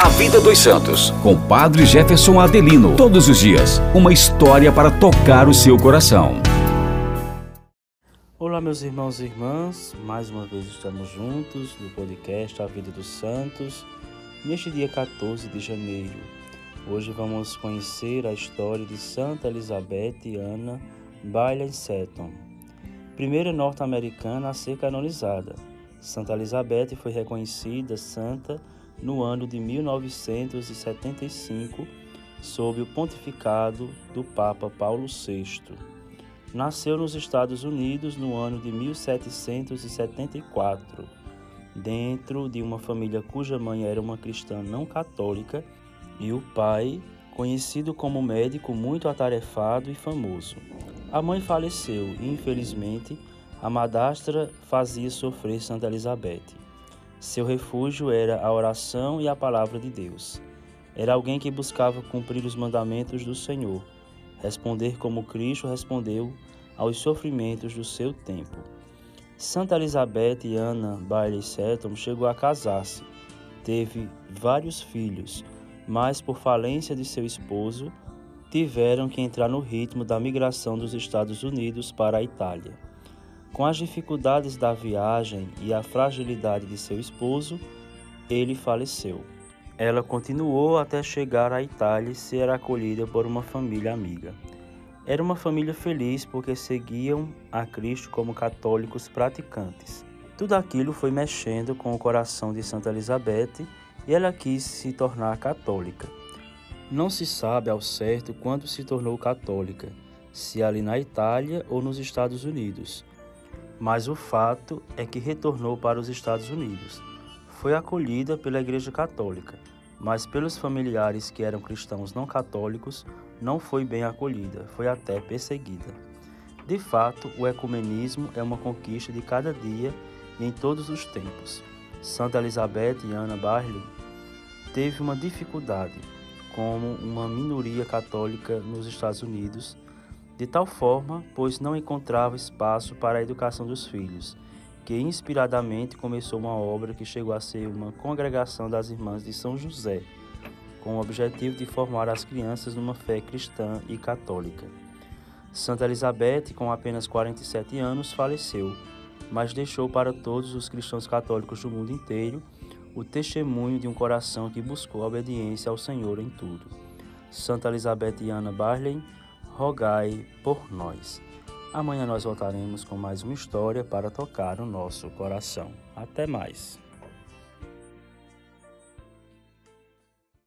[0.00, 2.94] A Vida dos Santos, com Padre Jefferson Adelino.
[2.94, 6.34] Todos os dias, uma história para tocar o seu coração.
[8.38, 13.08] Olá, meus irmãos e irmãs, mais uma vez estamos juntos no podcast A Vida dos
[13.08, 13.84] Santos,
[14.44, 16.20] neste dia 14 de janeiro.
[16.88, 20.80] Hoje vamos conhecer a história de Santa Elizabeth Ana
[21.24, 22.30] Bailey Seton,
[23.16, 25.56] primeira norte-americana a ser canonizada.
[25.98, 28.60] Santa Elizabeth foi reconhecida santa
[29.02, 31.86] no ano de 1975,
[32.40, 35.60] sob o pontificado do Papa Paulo VI.
[36.54, 41.04] Nasceu nos Estados Unidos no ano de 1774,
[41.74, 45.62] dentro de uma família cuja mãe era uma cristã não católica
[46.18, 47.02] e o pai,
[47.36, 50.56] conhecido como médico muito atarefado e famoso.
[51.12, 53.16] A mãe faleceu e, infelizmente,
[53.62, 56.42] a madrastra fazia sofrer Santa Elizabeth.
[57.20, 60.40] Seu refúgio era a oração e a palavra de Deus.
[60.94, 63.84] Era alguém que buscava cumprir os mandamentos do Senhor,
[64.40, 66.32] responder como Cristo respondeu
[66.76, 68.56] aos sofrimentos do seu tempo.
[69.36, 73.04] Santa Elizabeth e Ana Bailey Seton chegou a casar-se.
[73.64, 75.44] Teve vários filhos,
[75.86, 77.92] mas por falência de seu esposo,
[78.50, 82.87] tiveram que entrar no ritmo da migração dos Estados Unidos para a Itália.
[83.58, 87.58] Com as dificuldades da viagem e a fragilidade de seu esposo,
[88.30, 89.24] ele faleceu.
[89.76, 94.32] Ela continuou até chegar à Itália e ser acolhida por uma família amiga.
[95.04, 100.04] Era uma família feliz porque seguiam a Cristo como católicos praticantes.
[100.36, 103.66] Tudo aquilo foi mexendo com o coração de Santa Elizabeth
[104.06, 106.06] e ela quis se tornar católica.
[106.92, 109.88] Não se sabe ao certo quando se tornou católica,
[110.32, 113.04] se ali na Itália ou nos Estados Unidos
[113.80, 117.02] mas o fato é que retornou para os Estados Unidos.
[117.48, 119.58] Foi acolhida pela Igreja Católica,
[120.00, 123.04] mas pelos familiares que eram cristãos não católicos,
[123.40, 125.92] não foi bem acolhida, foi até perseguida.
[126.66, 129.92] De fato, o ecumenismo é uma conquista de cada dia
[130.38, 131.62] e em todos os tempos.
[132.02, 133.82] Santa Elizabeth e Ana Barley
[134.72, 135.98] teve uma dificuldade
[136.54, 139.76] como uma minoria católica nos Estados Unidos
[140.38, 144.36] de tal forma, pois não encontrava espaço para a educação dos filhos,
[144.84, 149.58] que inspiradamente começou uma obra que chegou a ser uma congregação das Irmãs de São
[149.58, 150.00] José,
[150.80, 154.64] com o objetivo de formar as crianças numa fé cristã e católica.
[155.52, 158.76] Santa Elizabeth, com apenas 47 anos, faleceu,
[159.32, 162.40] mas deixou para todos os cristãos católicos do mundo inteiro
[162.94, 166.64] o testemunho de um coração que buscou a obediência ao Senhor em tudo.
[167.28, 169.02] Santa Elizabeth e Ana Barley
[169.58, 171.20] rogai por nós.
[171.74, 175.72] Amanhã nós voltaremos com mais uma história para tocar o nosso coração.
[175.96, 176.78] Até mais.